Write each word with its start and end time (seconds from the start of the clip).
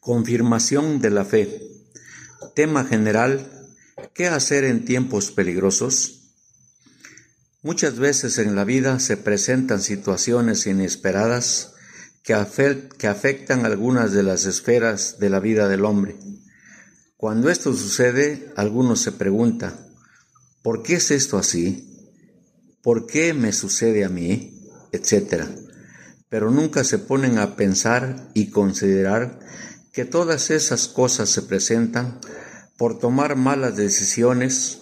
Confirmación 0.00 1.00
de 1.00 1.10
la 1.10 1.24
fe. 1.24 1.60
Tema 2.54 2.84
general. 2.84 3.50
¿Qué 4.14 4.26
hacer 4.26 4.64
en 4.64 4.84
tiempos 4.84 5.30
peligrosos? 5.30 6.32
Muchas 7.62 7.98
veces 7.98 8.38
en 8.38 8.54
la 8.54 8.64
vida 8.64 9.00
se 9.00 9.16
presentan 9.16 9.80
situaciones 9.80 10.66
inesperadas 10.66 11.74
que, 12.22 12.34
afectan 12.34 13.66
algunas 13.66 14.12
de 14.12 14.22
las 14.22 14.46
esferas 14.46 15.18
de 15.18 15.30
la 15.30 15.40
vida 15.40 15.68
del 15.68 15.84
hombre. 15.84 16.16
Cuando 17.16 17.50
esto 17.50 17.72
sucede, 17.72 18.52
algunos 18.56 19.00
se 19.00 19.12
preguntan, 19.12 19.74
¿por 20.62 20.82
qué 20.82 20.94
es 20.94 21.10
esto 21.10 21.38
así? 21.38 22.12
¿Por 22.82 23.06
qué 23.06 23.34
me 23.34 23.52
sucede 23.52 24.04
a 24.04 24.08
mí? 24.08 24.52
etcétera. 24.92 25.48
Pero 26.28 26.50
nunca 26.50 26.84
se 26.84 26.98
ponen 26.98 27.38
a 27.38 27.56
pensar 27.56 28.28
y 28.34 28.50
considerar 28.50 29.38
que 29.96 30.04
todas 30.04 30.50
esas 30.50 30.88
cosas 30.88 31.30
se 31.30 31.40
presentan 31.40 32.20
por 32.76 32.98
tomar 32.98 33.34
malas 33.34 33.76
decisiones, 33.76 34.80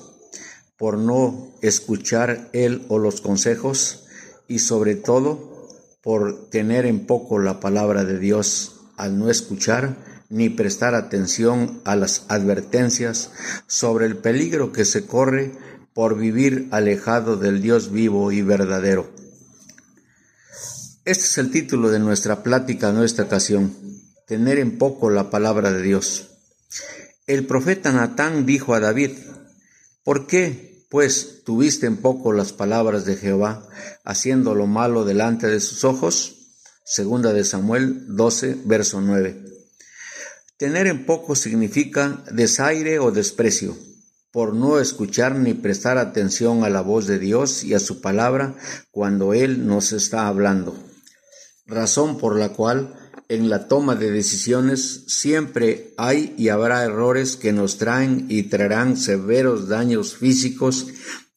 por 0.76 0.98
no 0.98 1.54
escuchar 1.62 2.50
él 2.52 2.84
o 2.88 2.98
los 2.98 3.20
consejos 3.20 4.06
y 4.48 4.58
sobre 4.58 4.96
todo 4.96 5.68
por 6.02 6.50
tener 6.50 6.84
en 6.84 7.06
poco 7.06 7.38
la 7.38 7.60
palabra 7.60 8.02
de 8.02 8.18
Dios 8.18 8.80
al 8.96 9.16
no 9.16 9.30
escuchar 9.30 9.96
ni 10.30 10.48
prestar 10.48 10.96
atención 10.96 11.80
a 11.84 11.94
las 11.94 12.24
advertencias 12.26 13.30
sobre 13.68 14.06
el 14.06 14.16
peligro 14.16 14.72
que 14.72 14.84
se 14.84 15.06
corre 15.06 15.52
por 15.92 16.18
vivir 16.18 16.66
alejado 16.72 17.36
del 17.36 17.62
Dios 17.62 17.92
vivo 17.92 18.32
y 18.32 18.42
verdadero. 18.42 19.08
Este 21.04 21.24
es 21.24 21.38
el 21.38 21.52
título 21.52 21.90
de 21.90 22.00
nuestra 22.00 22.42
plática 22.42 22.88
en 22.88 22.96
ocasión, 22.96 23.72
tener 24.26 24.58
en 24.58 24.78
poco 24.78 25.10
la 25.10 25.30
palabra 25.30 25.72
de 25.72 25.82
Dios. 25.82 26.30
El 27.26 27.46
profeta 27.46 27.92
Natán 27.92 28.46
dijo 28.46 28.74
a 28.74 28.80
David, 28.80 29.12
¿por 30.02 30.26
qué, 30.26 30.86
pues, 30.90 31.42
tuviste 31.44 31.86
en 31.86 31.96
poco 31.96 32.32
las 32.32 32.52
palabras 32.52 33.04
de 33.04 33.16
Jehová, 33.16 33.68
haciendo 34.04 34.54
lo 34.54 34.66
malo 34.66 35.04
delante 35.04 35.46
de 35.46 35.60
sus 35.60 35.84
ojos? 35.84 36.36
Segunda 36.84 37.32
de 37.32 37.44
Samuel 37.44 38.14
12, 38.14 38.58
verso 38.64 39.00
9. 39.00 39.42
Tener 40.56 40.86
en 40.86 41.06
poco 41.06 41.34
significa 41.34 42.22
desaire 42.30 42.98
o 42.98 43.10
desprecio, 43.10 43.76
por 44.30 44.54
no 44.54 44.78
escuchar 44.78 45.36
ni 45.36 45.54
prestar 45.54 45.98
atención 45.98 46.64
a 46.64 46.70
la 46.70 46.80
voz 46.80 47.06
de 47.06 47.18
Dios 47.18 47.64
y 47.64 47.74
a 47.74 47.80
su 47.80 48.00
palabra 48.00 48.54
cuando 48.90 49.32
Él 49.32 49.66
nos 49.66 49.92
está 49.92 50.26
hablando 50.26 50.76
razón 51.66 52.18
por 52.18 52.38
la 52.38 52.50
cual 52.50 52.94
en 53.28 53.48
la 53.48 53.68
toma 53.68 53.94
de 53.94 54.10
decisiones 54.10 55.04
siempre 55.06 55.94
hay 55.96 56.34
y 56.36 56.48
habrá 56.48 56.84
errores 56.84 57.36
que 57.36 57.52
nos 57.52 57.78
traen 57.78 58.26
y 58.28 58.44
traerán 58.44 58.96
severos 58.96 59.68
daños 59.68 60.16
físicos 60.16 60.86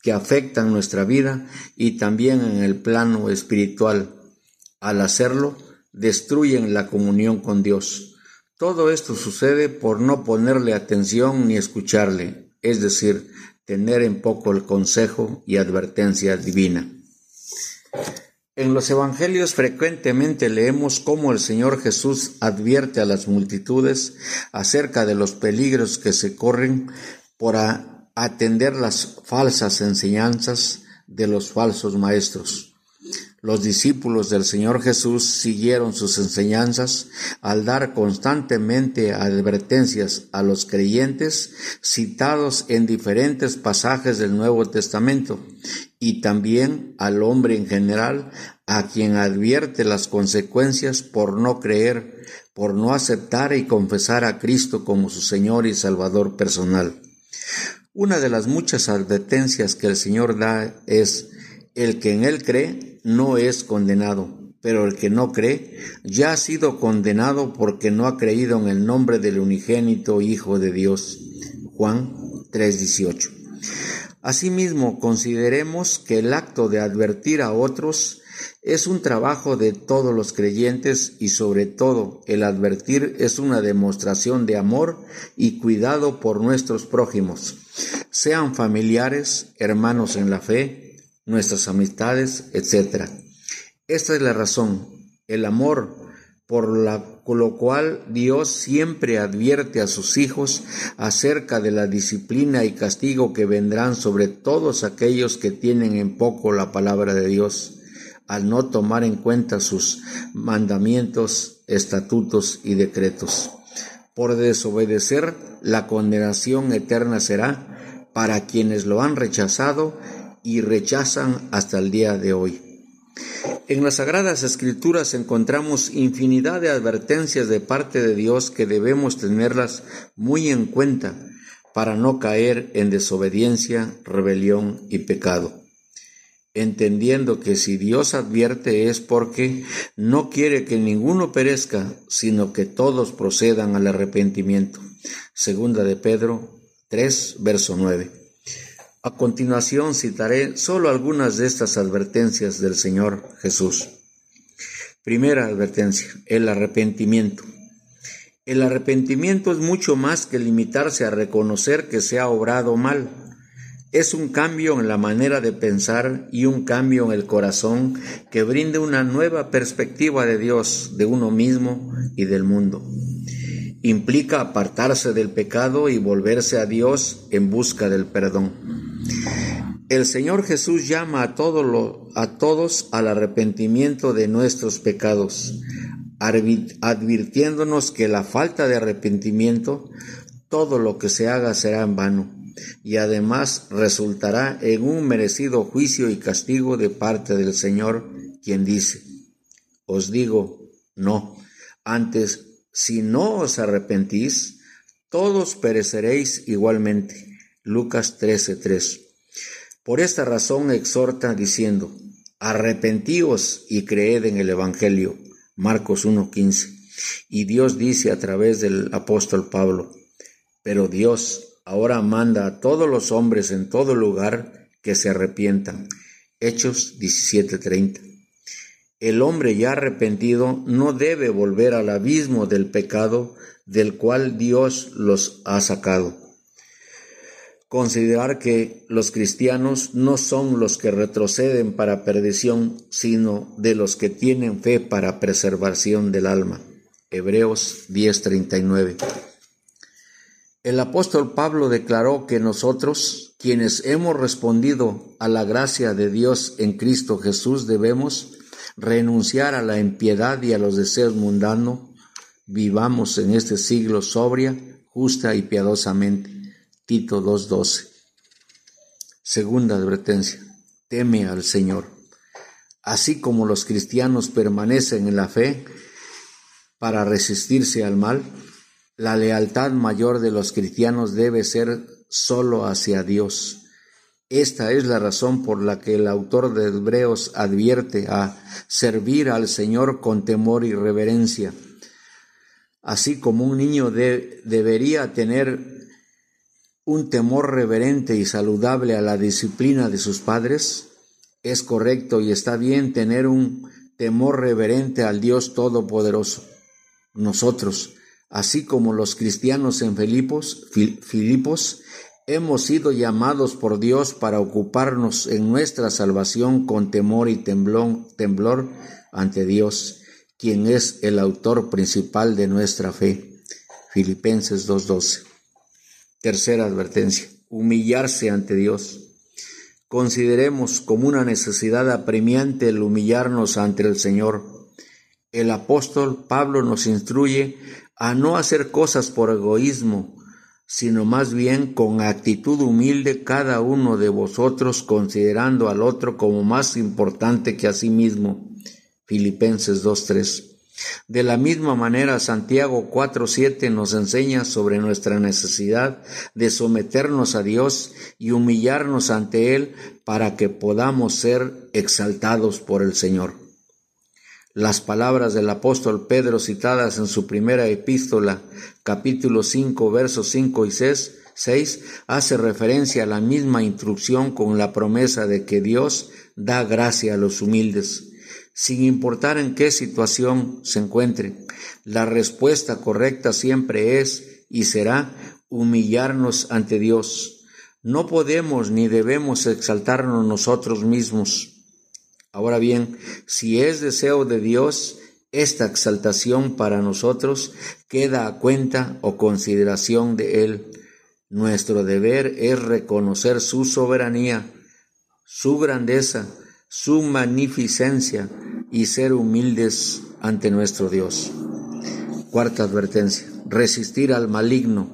que 0.02 0.11
afectan 0.11 0.71
nuestra 0.71 1.05
vida 1.05 1.47
y 1.75 1.97
también 1.97 2.41
en 2.41 2.63
el 2.63 2.75
plano 2.75 3.29
espiritual. 3.29 4.13
Al 4.79 5.02
hacerlo, 5.02 5.57
destruyen 5.91 6.73
la 6.73 6.88
comunión 6.88 7.39
con 7.39 7.63
Dios. 7.63 8.16
Todo 8.57 8.91
esto 8.91 9.16
sucede 9.16 9.69
por 9.69 9.99
no 9.99 10.23
ponerle 10.23 10.73
atención 10.73 11.47
ni 11.47 11.57
escucharle, 11.57 12.51
es 12.61 12.81
decir, 12.81 13.31
tener 13.66 14.01
en 14.01 14.22
poco 14.22 14.51
el 14.51 14.63
consejo 14.63 15.44
y 15.45 15.57
advertencia 15.57 16.38
divina. 16.38 16.91
En 18.58 18.73
los 18.73 18.89
Evangelios 18.89 19.53
frecuentemente 19.53 20.50
leemos 20.50 21.00
cómo 21.00 21.31
el 21.31 21.38
Señor 21.38 21.80
Jesús 21.80 22.38
advierte 22.39 23.00
a 23.00 23.05
las 23.05 23.27
multitudes 23.27 24.16
acerca 24.52 25.05
de 25.05 25.13
los 25.13 25.33
peligros 25.33 26.00
que 26.00 26.11
se 26.11 26.36
corren 26.36 26.89
por 27.38 27.55
atender 28.16 28.75
las 28.75 29.19
falsas 29.23 29.81
enseñanzas 29.81 30.81
de 31.06 31.28
los 31.28 31.51
falsos 31.51 32.00
maestros. 32.00 32.73
Los 33.41 33.62
discípulos 33.62 34.31
del 34.31 34.44
Señor 34.44 34.81
Jesús 34.81 35.24
siguieron 35.24 35.94
sus 35.94 36.18
enseñanzas 36.18 37.09
al 37.41 37.63
dar 37.63 37.94
constantemente 37.94 39.13
advertencias 39.13 40.24
a 40.31 40.41
los 40.41 40.66
creyentes 40.66 41.51
citados 41.84 42.66
en 42.69 42.88
diferentes 42.88 43.56
pasajes 43.56 44.18
del 44.18 44.35
Nuevo 44.35 44.68
Testamento 44.68 45.39
y 46.00 46.22
también 46.22 46.96
al 46.97 47.24
hombre 47.24 47.56
en 47.56 47.68
general 47.68 48.31
a 48.66 48.88
quien 48.88 49.16
advierte 49.16 49.84
las 49.84 50.08
consecuencias 50.08 51.02
por 51.02 51.40
no 51.40 51.59
creer, 51.59 52.25
por 52.53 52.74
no 52.75 52.94
aceptar 52.94 53.53
y 53.53 53.66
confesar 53.66 54.24
a 54.24 54.40
Cristo 54.40 54.86
como 54.86 55.09
su 55.09 55.22
Señor 55.22 55.66
y 55.66 55.74
Salvador 55.74 56.36
personal. 56.36 57.02
Una 57.94 58.19
de 58.19 58.30
las 58.30 58.47
muchas 58.47 58.90
advertencias 58.90 59.75
que 59.75 59.88
el 59.88 59.96
Señor 59.96 60.38
da 60.38 60.75
es 60.86 61.30
el 61.74 62.00
que 62.00 62.13
en 62.13 62.24
Él 62.24 62.44
cree 62.44 63.00
no 63.03 63.38
es 63.38 63.63
condenado, 63.63 64.53
pero 64.62 64.86
el 64.86 64.96
que 64.96 65.09
no 65.09 65.31
cree 65.31 65.80
ya 66.03 66.34
ha 66.34 66.38
sido 66.38 66.80
condenado 66.80 67.53
porque 67.53 67.90
no 67.90 68.06
ha 68.06 68.18
creído 68.18 68.59
en 68.59 68.68
el 68.68 68.86
nombre 68.86 69.18
del 69.18 69.40
unigénito 69.40 70.22
Hijo 70.22 70.59
de 70.59 70.72
Dios. 70.72 71.19
Juan 71.74 72.13
3:18. 72.52 73.30
Asimismo, 74.27 74.99
consideremos 74.99 75.99
que 75.99 76.19
el 76.19 76.33
acto 76.33 76.67
de 76.67 76.81
advertir 76.81 77.41
a 77.41 77.53
otros 77.53 78.19
es 78.61 78.85
un 78.85 79.01
trabajo 79.01 79.55
de 79.55 79.71
todos 79.71 80.13
los 80.13 80.33
creyentes 80.33 81.13
y 81.19 81.29
sobre 81.29 81.65
todo 81.65 82.19
el 82.27 82.43
advertir 82.43 83.15
es 83.19 83.39
una 83.39 83.61
demostración 83.61 84.45
de 84.45 84.57
amor 84.57 85.01
y 85.38 85.59
cuidado 85.59 86.19
por 86.19 86.41
nuestros 86.41 86.85
prójimos, 86.85 87.55
sean 88.11 88.53
familiares, 88.53 89.53
hermanos 89.59 90.17
en 90.17 90.29
la 90.29 90.41
fe, 90.41 90.97
nuestras 91.25 91.69
amistades, 91.69 92.49
etc. 92.51 93.09
Esta 93.88 94.13
es 94.13 94.21
la 94.21 94.33
razón, 94.33 94.89
el 95.29 95.45
amor, 95.45 95.95
por 96.47 96.77
lo 97.35 97.57
cual 97.57 98.03
Dios 98.09 98.49
siempre 98.49 99.17
advierte 99.17 99.81
a 99.81 99.88
sus 99.88 100.17
hijos 100.17 100.63
acerca 100.97 101.59
de 101.59 101.71
la 101.71 101.88
disciplina 101.88 102.63
y 102.63 102.71
castigo 102.71 103.33
que 103.33 103.45
vendrán 103.45 103.95
sobre 103.95 104.27
todos 104.27 104.83
aquellos 104.83 105.38
que 105.38 105.51
tienen 105.51 105.97
en 105.97 106.17
poco 106.17 106.51
la 106.51 106.71
palabra 106.71 107.13
de 107.13 107.27
Dios, 107.27 107.79
al 108.27 108.49
no 108.49 108.67
tomar 108.67 109.03
en 109.03 109.15
cuenta 109.15 109.59
sus 109.59 110.01
mandamientos, 110.33 111.61
estatutos 111.67 112.61
y 112.63 112.75
decretos. 112.75 113.51
Por 114.13 114.35
desobedecer, 114.35 115.35
la 115.61 115.88
condenación 115.88 116.73
eterna 116.73 117.19
será 117.19 118.07
para 118.13 118.47
quienes 118.47 118.85
lo 118.85 119.01
han 119.01 119.15
rechazado 119.15 119.99
y 120.44 120.61
rechazan 120.61 121.49
hasta 121.51 121.77
el 121.77 121.91
día 121.91 122.17
de 122.17 122.33
hoy. 122.33 122.61
En 123.69 123.83
las 123.83 123.95
Sagradas 123.95 124.44
Escrituras 124.44 125.13
encontramos 125.13 125.89
infinidad 125.94 126.61
de 126.61 126.69
advertencias 126.69 127.50
de 127.50 127.59
parte 127.59 128.01
de 128.01 128.16
Dios 128.16 128.50
que 128.50 128.66
debemos 128.66 129.17
tenerlas 129.17 129.83
muy 130.16 130.50
en 130.50 130.67
cuenta 130.67 131.16
para 131.73 131.97
no 131.97 132.17
caer 132.17 132.72
en 132.75 132.89
desobediencia, 132.89 133.94
rebelión 134.06 134.79
y 134.89 135.00
pecado. 135.00 135.53
Entendiendo 136.53 137.41
que 137.41 137.57
si 137.57 137.75
Dios 137.75 138.13
advierte 138.13 138.88
es 138.88 139.01
porque 139.01 139.66
no 139.97 140.29
quiere 140.29 140.63
que 140.63 140.77
ninguno 140.77 141.33
perezca, 141.33 141.94
sino 142.07 142.53
que 142.53 142.66
todos 142.66 143.11
procedan 143.11 143.75
al 143.75 143.85
arrepentimiento. 143.88 144.79
Segunda 145.33 145.83
de 145.83 145.97
Pedro 145.97 146.57
3, 146.88 147.35
verso 147.39 147.75
9. 147.75 148.26
A 149.07 149.12
continuación 149.12 149.95
citaré 149.95 150.57
solo 150.57 150.90
algunas 150.90 151.38
de 151.38 151.47
estas 151.47 151.78
advertencias 151.78 152.59
del 152.59 152.75
Señor 152.75 153.23
Jesús. 153.40 153.88
Primera 155.01 155.45
advertencia, 155.45 156.09
el 156.25 156.50
arrepentimiento. 156.50 157.41
El 158.45 158.62
arrepentimiento 158.62 159.54
es 159.54 159.59
mucho 159.59 159.95
más 159.95 160.25
que 160.25 160.39
limitarse 160.39 161.06
a 161.06 161.09
reconocer 161.09 161.88
que 161.88 162.01
se 162.01 162.19
ha 162.19 162.27
obrado 162.27 162.75
mal. 162.75 163.07
Es 163.94 164.13
un 164.13 164.27
cambio 164.27 164.77
en 164.77 164.89
la 164.89 164.98
manera 164.98 165.39
de 165.39 165.54
pensar 165.54 166.27
y 166.33 166.44
un 166.44 166.65
cambio 166.65 167.06
en 167.06 167.13
el 167.13 167.25
corazón 167.25 167.94
que 168.30 168.44
brinde 168.44 168.77
una 168.77 169.06
nueva 169.06 169.51
perspectiva 169.51 170.25
de 170.25 170.38
Dios, 170.38 170.98
de 170.98 171.06
uno 171.06 171.31
mismo 171.31 171.94
y 172.18 172.25
del 172.25 172.44
mundo. 172.44 172.86
Implica 173.83 174.42
apartarse 174.42 175.13
del 175.13 175.30
pecado 175.30 175.88
y 175.88 175.98
volverse 175.98 176.59
a 176.59 176.65
Dios 176.65 177.27
en 177.31 177.50
busca 177.50 177.88
del 177.88 178.06
perdón. 178.06 178.76
El 179.89 180.06
Señor 180.06 180.44
Jesús 180.44 180.88
llama 180.88 181.24
a, 181.24 181.36
a 182.15 182.38
todos 182.38 182.89
al 182.92 183.07
arrepentimiento 183.07 184.13
de 184.13 184.27
nuestros 184.27 184.80
pecados, 184.80 185.62
advirtiéndonos 186.19 187.92
que 187.92 188.07
la 188.07 188.24
falta 188.24 188.68
de 188.68 188.75
arrepentimiento, 188.75 189.89
todo 190.50 190.77
lo 190.80 190.98
que 190.98 191.09
se 191.09 191.30
haga 191.30 191.54
será 191.54 191.83
en 191.83 191.95
vano, 191.95 192.38
y 192.83 192.98
además 192.98 193.68
resultará 193.69 194.59
en 194.62 194.83
un 194.83 195.07
merecido 195.07 195.63
juicio 195.63 196.09
y 196.09 196.18
castigo 196.18 196.75
de 196.75 196.89
parte 196.89 197.36
del 197.38 197.54
Señor, 197.54 198.09
quien 198.44 198.65
dice, 198.65 199.01
os 199.86 200.12
digo, 200.12 200.69
no, 200.95 201.38
antes 201.83 202.65
si 202.74 203.01
no 203.01 203.36
os 203.36 203.57
arrepentís, 203.57 204.59
todos 205.09 205.56
pereceréis 205.56 206.44
igualmente. 206.48 207.26
Lucas 207.68 208.18
13:3. 208.18 209.02
Por 209.84 210.00
esta 210.00 210.24
razón 210.24 210.72
exhorta 210.72 211.34
diciendo, 211.34 211.94
arrepentíos 212.40 213.66
y 213.68 213.84
creed 213.84 214.24
en 214.24 214.38
el 214.38 214.50
Evangelio. 214.50 215.18
Marcos 215.58 216.06
1:15. 216.06 216.69
Y 217.28 217.44
Dios 217.44 217.78
dice 217.78 218.12
a 218.12 218.19
través 218.19 218.62
del 218.62 218.90
apóstol 218.94 219.50
Pablo, 219.50 219.94
pero 220.64 220.88
Dios 220.88 221.60
ahora 221.66 222.02
manda 222.02 222.46
a 222.46 222.62
todos 222.62 222.90
los 222.90 223.12
hombres 223.12 223.52
en 223.52 223.69
todo 223.69 223.96
lugar 223.96 224.69
que 224.81 224.96
se 224.96 225.10
arrepientan. 225.10 225.90
Hechos 226.40 227.00
17:30. 227.00 228.00
El 229.02 229.22
hombre 229.22 229.58
ya 229.58 229.74
arrepentido 229.74 230.64
no 230.66 230.94
debe 230.94 231.28
volver 231.28 231.74
al 231.74 231.90
abismo 231.90 232.46
del 232.46 232.68
pecado 232.68 233.36
del 233.66 233.96
cual 233.96 234.38
Dios 234.38 234.92
los 234.96 235.42
ha 235.44 235.60
sacado. 235.60 236.26
Considerar 237.68 238.40
que 238.40 238.86
los 238.88 239.12
cristianos 239.12 239.94
no 239.94 240.18
son 240.18 240.60
los 240.60 240.78
que 240.78 240.90
retroceden 240.90 241.74
para 241.74 242.06
perdición, 242.06 242.78
sino 242.90 243.54
de 243.58 243.75
los 243.75 243.98
que 243.98 244.10
tienen 244.10 244.62
fe 244.62 244.80
para 244.80 245.19
preservación 245.19 246.14
del 246.14 246.28
alma. 246.28 246.62
Hebreos 247.10 247.86
10:39. 247.90 248.98
El 250.64 250.80
apóstol 250.80 251.34
Pablo 251.34 251.69
declaró 251.69 252.25
que 252.25 252.40
nosotros, 252.40 253.36
quienes 253.40 253.86
hemos 253.86 254.19
respondido 254.19 255.16
a 255.19 255.28
la 255.28 255.46
gracia 255.46 255.94
de 255.94 256.10
Dios 256.10 256.56
en 256.58 256.78
Cristo 256.78 257.18
Jesús, 257.18 257.68
debemos 257.68 258.34
renunciar 258.78 259.56
a 259.56 259.62
la 259.62 259.80
impiedad 259.80 260.42
y 260.42 260.54
a 260.54 260.58
los 260.58 260.75
deseos 260.75 261.16
mundanos, 261.16 261.80
vivamos 262.46 263.18
en 263.18 263.34
este 263.34 263.58
siglo 263.58 264.02
sobria, 264.02 264.58
justa 264.86 265.36
y 265.36 265.42
piadosamente. 265.42 266.37
Tito 266.88 267.22
2.12. 267.22 267.89
Segunda 269.22 269.75
advertencia. 269.75 270.39
Teme 270.88 271.28
al 271.28 271.44
Señor. 271.44 271.92
Así 272.81 273.22
como 273.22 273.45
los 273.45 273.66
cristianos 273.66 274.30
permanecen 274.30 275.07
en 275.07 275.16
la 275.16 275.28
fe 275.28 275.66
para 276.80 277.06
resistirse 277.06 277.84
al 277.84 277.95
mal, 277.95 278.24
la 278.95 279.16
lealtad 279.16 279.72
mayor 279.72 280.19
de 280.19 280.31
los 280.31 280.51
cristianos 280.51 281.13
debe 281.13 281.44
ser 281.44 281.86
solo 282.10 282.66
hacia 282.66 283.04
Dios 283.04 283.68
esta 284.30 284.74
es 284.74 284.86
la 284.86 285.00
razón 285.00 285.44
por 285.44 285.63
la 285.63 285.80
que 285.80 285.95
el 285.95 286.06
autor 286.06 286.54
de 286.54 286.68
Hebreos 286.68 287.31
advierte 287.36 288.07
a 288.10 288.38
servir 288.68 289.30
al 289.30 289.48
Señor 289.48 290.01
con 290.01 290.25
temor 290.25 290.66
y 290.66 290.74
reverencia. 290.74 291.54
Así 292.81 293.22
como 293.22 293.45
un 293.45 293.57
niño 293.57 293.90
debería 293.90 295.13
tener 295.13 295.76
un 296.88 297.10
temor 297.10 297.54
reverente 297.54 298.16
y 298.16 298.25
saludable 298.25 298.95
a 298.95 299.01
la 299.01 299.18
disciplina 299.18 299.89
de 299.89 299.98
sus 299.98 300.19
padres, 300.19 300.88
es 301.44 301.62
correcto 301.62 302.22
y 302.22 302.31
está 302.31 302.56
bien 302.56 302.94
tener 302.94 303.28
un 303.28 303.69
temor 303.98 304.39
reverente 304.39 305.04
al 305.04 305.19
Dios 305.19 305.54
Todopoderoso. 305.54 306.45
Nosotros, 307.13 307.95
así 308.30 308.63
como 308.63 308.94
los 308.94 309.16
cristianos 309.16 309.81
en 309.81 309.98
Filipos, 309.98 311.81
Hemos 312.30 312.63
sido 312.63 312.92
llamados 312.92 313.56
por 313.56 313.80
Dios 313.80 314.13
para 314.13 314.40
ocuparnos 314.42 315.28
en 315.28 315.50
nuestra 315.50 315.90
salvación 315.90 316.66
con 316.66 316.92
temor 316.92 317.30
y 317.30 317.38
temblor 317.38 318.69
ante 319.13 319.45
Dios, 319.45 320.01
quien 320.38 320.68
es 320.68 321.00
el 321.04 321.19
autor 321.19 321.69
principal 321.69 322.36
de 322.36 322.48
nuestra 322.48 322.92
fe. 322.92 323.44
Filipenses 323.94 324.68
2.12. 324.69 325.37
Tercera 326.22 326.66
advertencia. 326.66 327.28
Humillarse 327.50 328.30
ante 328.30 328.56
Dios. 328.56 329.08
Consideremos 329.88 330.81
como 330.81 331.08
una 331.08 331.24
necesidad 331.24 331.90
apremiante 331.92 332.69
el 332.69 332.81
humillarnos 332.81 333.58
ante 333.58 333.84
el 333.84 333.98
Señor. 333.98 334.44
El 335.31 335.52
apóstol 335.52 336.25
Pablo 336.28 336.64
nos 336.64 336.88
instruye 336.88 337.58
a 337.96 338.16
no 338.16 338.36
hacer 338.36 338.72
cosas 338.72 339.12
por 339.12 339.30
egoísmo, 339.30 340.16
sino 340.66 341.06
más 341.06 341.34
bien 341.34 341.74
con 341.74 342.02
actitud 342.02 342.60
humilde 342.62 343.24
cada 343.24 343.62
uno 343.62 343.96
de 343.96 344.10
vosotros 344.10 344.84
considerando 344.84 345.69
al 345.69 345.81
otro 345.81 346.18
como 346.18 346.44
más 346.44 346.75
importante 346.78 347.56
que 347.56 347.68
a 347.68 347.74
sí 347.74 347.90
mismo. 347.90 348.50
Filipenses 349.06 349.86
2.3. 349.86 350.56
De 351.07 351.24
la 351.24 351.38
misma 351.38 351.75
manera, 351.75 352.19
Santiago 352.19 352.89
4.7 352.91 353.71
nos 353.71 353.94
enseña 353.94 354.45
sobre 354.45 354.77
nuestra 354.77 355.19
necesidad 355.19 356.03
de 356.35 356.50
someternos 356.50 357.35
a 357.35 357.44
Dios 357.44 357.94
y 358.19 358.31
humillarnos 358.31 359.09
ante 359.09 359.56
Él 359.56 359.74
para 360.03 360.35
que 360.35 360.50
podamos 360.50 361.15
ser 361.15 361.69
exaltados 361.74 362.59
por 362.59 362.83
el 362.83 362.94
Señor. 362.94 363.33
Las 364.53 364.81
palabras 364.81 365.33
del 365.33 365.50
apóstol 365.50 366.07
Pedro 366.07 366.39
citadas 366.39 366.97
en 366.97 367.07
su 367.07 367.27
primera 367.27 367.68
epístola, 367.68 368.41
capítulo 368.83 369.44
5, 369.44 369.91
versos 369.91 370.30
5 370.30 370.65
y 370.65 370.71
6, 370.71 371.80
hace 372.07 372.38
referencia 372.38 373.03
a 373.03 373.06
la 373.06 373.21
misma 373.21 373.62
instrucción 373.62 374.31
con 374.31 374.57
la 374.57 374.73
promesa 374.73 375.27
de 375.27 375.45
que 375.45 375.62
Dios 375.62 376.09
da 376.35 376.63
gracia 376.63 377.13
a 377.13 377.18
los 377.18 377.44
humildes. 377.44 378.17
Sin 378.59 378.83
importar 378.83 379.38
en 379.38 379.54
qué 379.54 379.69
situación 379.69 380.62
se 380.63 380.80
encuentre, 380.80 381.45
la 381.83 382.07
respuesta 382.07 382.77
correcta 382.81 383.31
siempre 383.31 384.01
es 384.01 384.45
y 384.50 384.65
será 384.65 385.13
humillarnos 385.48 386.48
ante 386.50 386.80
Dios. 386.80 387.45
No 387.83 388.07
podemos 388.07 388.71
ni 388.71 388.88
debemos 388.88 389.45
exaltarnos 389.45 390.25
nosotros 390.25 390.83
mismos 390.83 391.54
Ahora 392.38 392.59
bien, 392.59 393.00
si 393.25 393.62
es 393.62 393.81
deseo 393.81 394.24
de 394.24 394.39
Dios, 394.39 395.00
esta 395.31 395.65
exaltación 395.65 396.56
para 396.56 396.83
nosotros 396.83 397.54
queda 397.89 398.27
a 398.27 398.38
cuenta 398.38 399.00
o 399.01 399.18
consideración 399.18 400.18
de 400.18 400.44
Él. 400.44 400.71
Nuestro 401.31 401.83
deber 401.83 402.27
es 402.38 402.62
reconocer 402.62 403.42
su 403.42 403.65
soberanía, 403.65 404.45
su 405.25 405.57
grandeza, 405.57 406.27
su 406.69 407.01
magnificencia 407.01 408.30
y 408.72 408.88
ser 408.88 409.14
humildes 409.14 410.02
ante 410.22 410.52
nuestro 410.52 410.90
Dios. 410.90 411.31
Cuarta 412.31 412.64
advertencia, 412.64 413.28
resistir 413.48 414.14
al 414.14 414.28
maligno. 414.28 414.90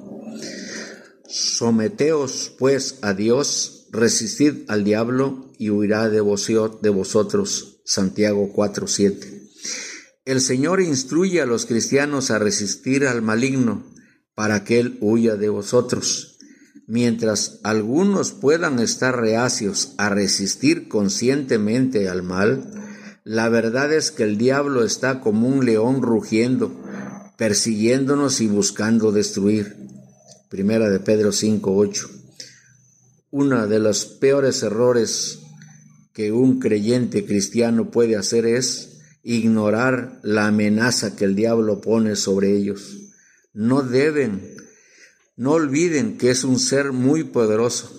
Someteos 1.26 2.52
pues 2.58 2.98
a 3.02 3.14
Dios 3.14 3.74
Resistid 3.94 4.64
al 4.66 4.82
diablo 4.82 5.52
y 5.56 5.70
huirá 5.70 6.08
de, 6.08 6.20
vosotros. 6.20 7.80
Santiago 7.84 8.52
4:7. 8.52 9.52
El 10.24 10.40
Señor 10.40 10.80
instruye 10.80 11.40
a 11.40 11.46
los 11.46 11.64
cristianos 11.64 12.32
a 12.32 12.40
resistir 12.40 13.06
al 13.06 13.22
maligno 13.22 13.86
para 14.34 14.64
que 14.64 14.80
Él 14.80 14.98
huya 15.00 15.36
de 15.36 15.48
vosotros. 15.48 16.38
Mientras 16.88 17.60
algunos 17.62 18.32
puedan 18.32 18.80
estar 18.80 19.16
reacios 19.16 19.94
a 19.96 20.08
resistir 20.08 20.88
conscientemente 20.88 22.08
al 22.08 22.24
mal, 22.24 22.68
la 23.24 23.48
verdad 23.48 23.90
es 23.90 24.10
que 24.10 24.22
el 24.22 24.36
diablo 24.36 24.84
está 24.84 25.20
como 25.20 25.48
un 25.48 25.64
león 25.64 26.02
rugiendo, 26.02 26.70
persiguiéndonos 27.38 28.42
y 28.42 28.48
buscando 28.48 29.12
destruir. 29.12 29.76
Primera 30.50 30.90
de 30.90 31.00
Pedro 31.00 31.32
5:8. 31.32 32.10
Uno 33.30 33.66
de 33.66 33.78
los 33.78 34.04
peores 34.04 34.62
errores 34.62 35.38
que 36.12 36.32
un 36.32 36.60
creyente 36.60 37.24
cristiano 37.24 37.90
puede 37.90 38.14
hacer 38.14 38.44
es 38.44 38.98
ignorar 39.22 40.20
la 40.22 40.48
amenaza 40.48 41.16
que 41.16 41.24
el 41.24 41.34
diablo 41.34 41.80
pone 41.80 42.16
sobre 42.16 42.54
ellos. 42.54 42.98
No 43.54 43.80
deben, 43.80 44.54
no 45.34 45.52
olviden 45.52 46.18
que 46.18 46.30
es 46.30 46.44
un 46.44 46.58
ser 46.58 46.92
muy 46.92 47.24
poderoso, 47.24 47.90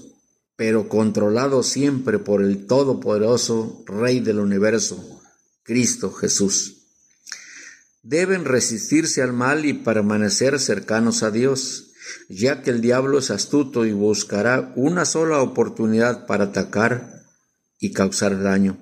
pero 0.55 0.87
controlado 0.87 1.63
siempre 1.63 2.19
por 2.19 2.43
el 2.43 2.67
todopoderoso 2.67 3.83
Rey 3.87 4.19
del 4.19 4.39
universo, 4.39 5.14
Cristo 5.65 6.13
Jesús. 6.13 6.77
Deben 8.03 8.45
resistirse 8.45 9.21
al 9.21 9.33
mal 9.33 9.65
y 9.65 9.73
permanecer 9.73 10.59
cercanos 10.59 11.23
a 11.23 11.31
Dios 11.31 11.85
ya 12.29 12.61
que 12.61 12.71
el 12.71 12.81
diablo 12.81 13.19
es 13.19 13.31
astuto 13.31 13.85
y 13.85 13.91
buscará 13.91 14.73
una 14.75 15.05
sola 15.05 15.41
oportunidad 15.41 16.25
para 16.25 16.45
atacar 16.45 17.23
y 17.79 17.93
causar 17.93 18.41
daño. 18.41 18.77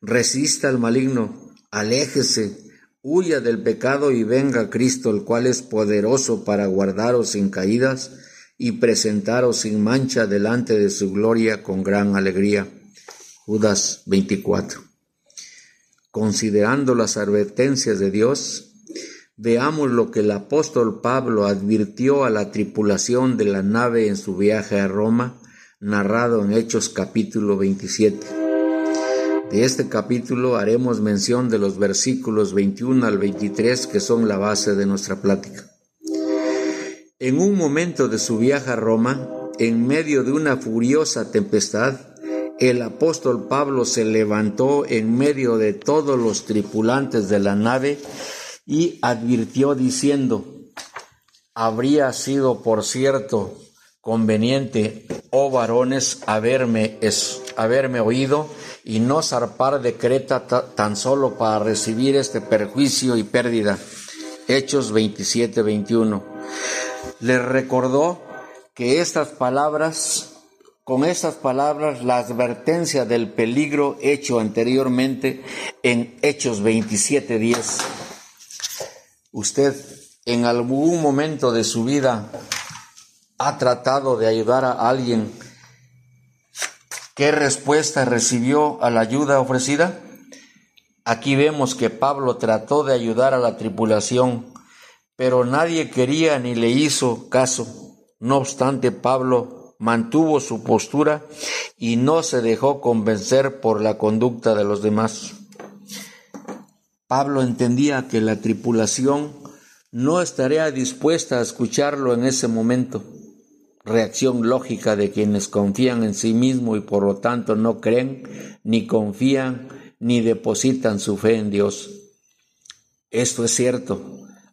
Resista 0.00 0.68
al 0.68 0.78
maligno, 0.78 1.54
aléjese, 1.70 2.58
huya 3.02 3.40
del 3.40 3.62
pecado 3.62 4.12
y 4.12 4.24
venga 4.24 4.70
Cristo, 4.70 5.10
el 5.10 5.24
cual 5.24 5.46
es 5.46 5.62
poderoso 5.62 6.44
para 6.44 6.66
guardaros 6.66 7.30
sin 7.30 7.50
caídas 7.50 8.12
y 8.58 8.72
presentaros 8.72 9.58
sin 9.58 9.82
mancha 9.82 10.26
delante 10.26 10.78
de 10.78 10.90
su 10.90 11.12
gloria 11.12 11.62
con 11.62 11.82
gran 11.82 12.16
alegría. 12.16 12.68
Judas 13.46 14.02
24. 14.06 14.89
Considerando 16.10 16.96
las 16.96 17.16
advertencias 17.16 18.00
de 18.00 18.10
Dios, 18.10 18.72
veamos 19.36 19.92
lo 19.92 20.10
que 20.10 20.20
el 20.20 20.32
apóstol 20.32 21.00
Pablo 21.00 21.46
advirtió 21.46 22.24
a 22.24 22.30
la 22.30 22.50
tripulación 22.50 23.36
de 23.36 23.44
la 23.44 23.62
nave 23.62 24.08
en 24.08 24.16
su 24.16 24.36
viaje 24.36 24.80
a 24.80 24.88
Roma, 24.88 25.40
narrado 25.78 26.44
en 26.44 26.52
Hechos 26.52 26.88
capítulo 26.88 27.56
27. 27.56 28.26
De 29.52 29.64
este 29.64 29.88
capítulo 29.88 30.56
haremos 30.56 31.00
mención 31.00 31.48
de 31.48 31.60
los 31.60 31.78
versículos 31.78 32.54
21 32.54 33.06
al 33.06 33.18
23 33.18 33.86
que 33.86 34.00
son 34.00 34.26
la 34.26 34.36
base 34.36 34.74
de 34.74 34.86
nuestra 34.86 35.22
plática. 35.22 35.70
En 37.20 37.38
un 37.38 37.54
momento 37.54 38.08
de 38.08 38.18
su 38.18 38.38
viaje 38.38 38.70
a 38.70 38.76
Roma, 38.76 39.28
en 39.60 39.86
medio 39.86 40.24
de 40.24 40.32
una 40.32 40.56
furiosa 40.56 41.30
tempestad, 41.30 42.09
el 42.60 42.82
apóstol 42.82 43.48
Pablo 43.48 43.86
se 43.86 44.04
levantó 44.04 44.84
en 44.86 45.16
medio 45.16 45.56
de 45.56 45.72
todos 45.72 46.18
los 46.18 46.44
tripulantes 46.44 47.28
de 47.30 47.38
la 47.38 47.56
nave 47.56 47.98
y 48.66 48.98
advirtió 49.00 49.74
diciendo, 49.74 50.44
habría 51.54 52.12
sido, 52.12 52.62
por 52.62 52.84
cierto, 52.84 53.58
conveniente, 54.02 55.06
oh 55.30 55.50
varones, 55.50 56.20
haberme, 56.26 56.98
haberme 57.56 58.00
oído 58.00 58.48
y 58.84 59.00
no 59.00 59.22
zarpar 59.22 59.80
de 59.80 59.94
Creta 59.94 60.46
tan 60.74 60.96
solo 60.96 61.38
para 61.38 61.60
recibir 61.60 62.14
este 62.16 62.42
perjuicio 62.42 63.16
y 63.16 63.22
pérdida. 63.22 63.78
Hechos 64.48 64.92
27, 64.92 65.62
21. 65.62 66.24
Les 67.20 67.42
recordó 67.42 68.20
que 68.74 69.00
estas 69.00 69.28
palabras, 69.28 70.39
con 70.90 71.04
estas 71.04 71.36
palabras, 71.36 72.02
la 72.02 72.18
advertencia 72.18 73.04
del 73.04 73.30
peligro 73.30 73.96
hecho 74.00 74.40
anteriormente 74.40 75.44
en 75.84 76.18
Hechos 76.20 76.62
27, 76.62 77.38
10. 77.38 77.78
Usted 79.30 79.76
en 80.24 80.46
algún 80.46 81.00
momento 81.00 81.52
de 81.52 81.62
su 81.62 81.84
vida 81.84 82.32
ha 83.38 83.56
tratado 83.56 84.16
de 84.16 84.26
ayudar 84.26 84.64
a 84.64 84.88
alguien. 84.88 85.32
¿Qué 87.14 87.30
respuesta 87.30 88.04
recibió 88.04 88.82
a 88.82 88.90
la 88.90 89.02
ayuda 89.02 89.38
ofrecida? 89.38 90.00
Aquí 91.04 91.36
vemos 91.36 91.76
que 91.76 91.90
Pablo 91.90 92.36
trató 92.36 92.82
de 92.82 92.94
ayudar 92.94 93.32
a 93.32 93.38
la 93.38 93.56
tripulación, 93.56 94.52
pero 95.14 95.44
nadie 95.44 95.88
quería 95.88 96.40
ni 96.40 96.56
le 96.56 96.70
hizo 96.70 97.28
caso. 97.28 97.68
No 98.18 98.38
obstante, 98.38 98.90
Pablo 98.90 99.59
mantuvo 99.80 100.40
su 100.40 100.62
postura 100.62 101.24
y 101.76 101.96
no 101.96 102.22
se 102.22 102.42
dejó 102.42 102.80
convencer 102.80 103.60
por 103.60 103.80
la 103.80 103.96
conducta 103.98 104.54
de 104.54 104.62
los 104.62 104.82
demás. 104.82 105.32
Pablo 107.08 107.42
entendía 107.42 108.06
que 108.06 108.20
la 108.20 108.40
tripulación 108.40 109.32
no 109.90 110.20
estaría 110.20 110.70
dispuesta 110.70 111.38
a 111.38 111.42
escucharlo 111.42 112.12
en 112.12 112.24
ese 112.24 112.46
momento. 112.46 113.02
Reacción 113.82 114.46
lógica 114.46 114.96
de 114.96 115.10
quienes 115.10 115.48
confían 115.48 116.04
en 116.04 116.14
sí 116.14 116.34
mismo 116.34 116.76
y 116.76 116.80
por 116.80 117.02
lo 117.02 117.16
tanto 117.16 117.56
no 117.56 117.80
creen, 117.80 118.58
ni 118.62 118.86
confían, 118.86 119.68
ni 119.98 120.20
depositan 120.20 121.00
su 121.00 121.16
fe 121.16 121.36
en 121.36 121.50
Dios. 121.50 121.90
Esto 123.10 123.46
es 123.46 123.54
cierto. 123.54 124.02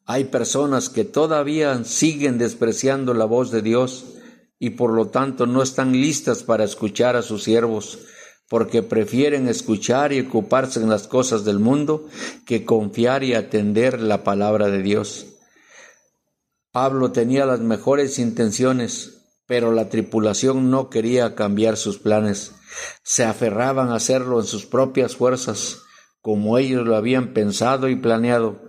Hay 0.05 0.23
personas 0.23 0.87
que 0.87 1.03
todavía 1.03 1.83
siguen 1.83 2.37
despreciando 2.37 3.13
la 3.13 3.25
voz 3.25 3.51
de 3.51 3.61
Dios 3.61 4.16
y 4.59 4.71
por 4.71 4.93
lo 4.93 5.07
tanto 5.07 5.45
no 5.45 5.61
están 5.61 5.91
listas 5.93 6.43
para 6.43 6.63
escuchar 6.63 7.15
a 7.15 7.21
sus 7.21 7.43
siervos, 7.43 7.99
porque 8.49 8.81
prefieren 8.81 9.47
escuchar 9.47 10.13
y 10.13 10.21
ocuparse 10.21 10.79
en 10.79 10.89
las 10.89 11.07
cosas 11.07 11.43
del 11.43 11.59
mundo 11.59 12.07
que 12.45 12.65
confiar 12.65 13.23
y 13.23 13.33
atender 13.33 14.01
la 14.01 14.23
palabra 14.23 14.69
de 14.69 14.81
Dios. 14.81 15.27
Pablo 16.71 17.11
tenía 17.11 17.45
las 17.45 17.59
mejores 17.59 18.19
intenciones, 18.19 19.17
pero 19.47 19.71
la 19.71 19.89
tripulación 19.89 20.69
no 20.69 20.89
quería 20.89 21.35
cambiar 21.35 21.77
sus 21.77 21.99
planes. 21.99 22.53
Se 23.03 23.23
aferraban 23.23 23.89
a 23.89 23.95
hacerlo 23.95 24.39
en 24.39 24.45
sus 24.45 24.65
propias 24.65 25.15
fuerzas, 25.15 25.79
como 26.21 26.57
ellos 26.57 26.85
lo 26.85 26.95
habían 26.95 27.33
pensado 27.33 27.89
y 27.89 27.95
planeado. 27.95 28.61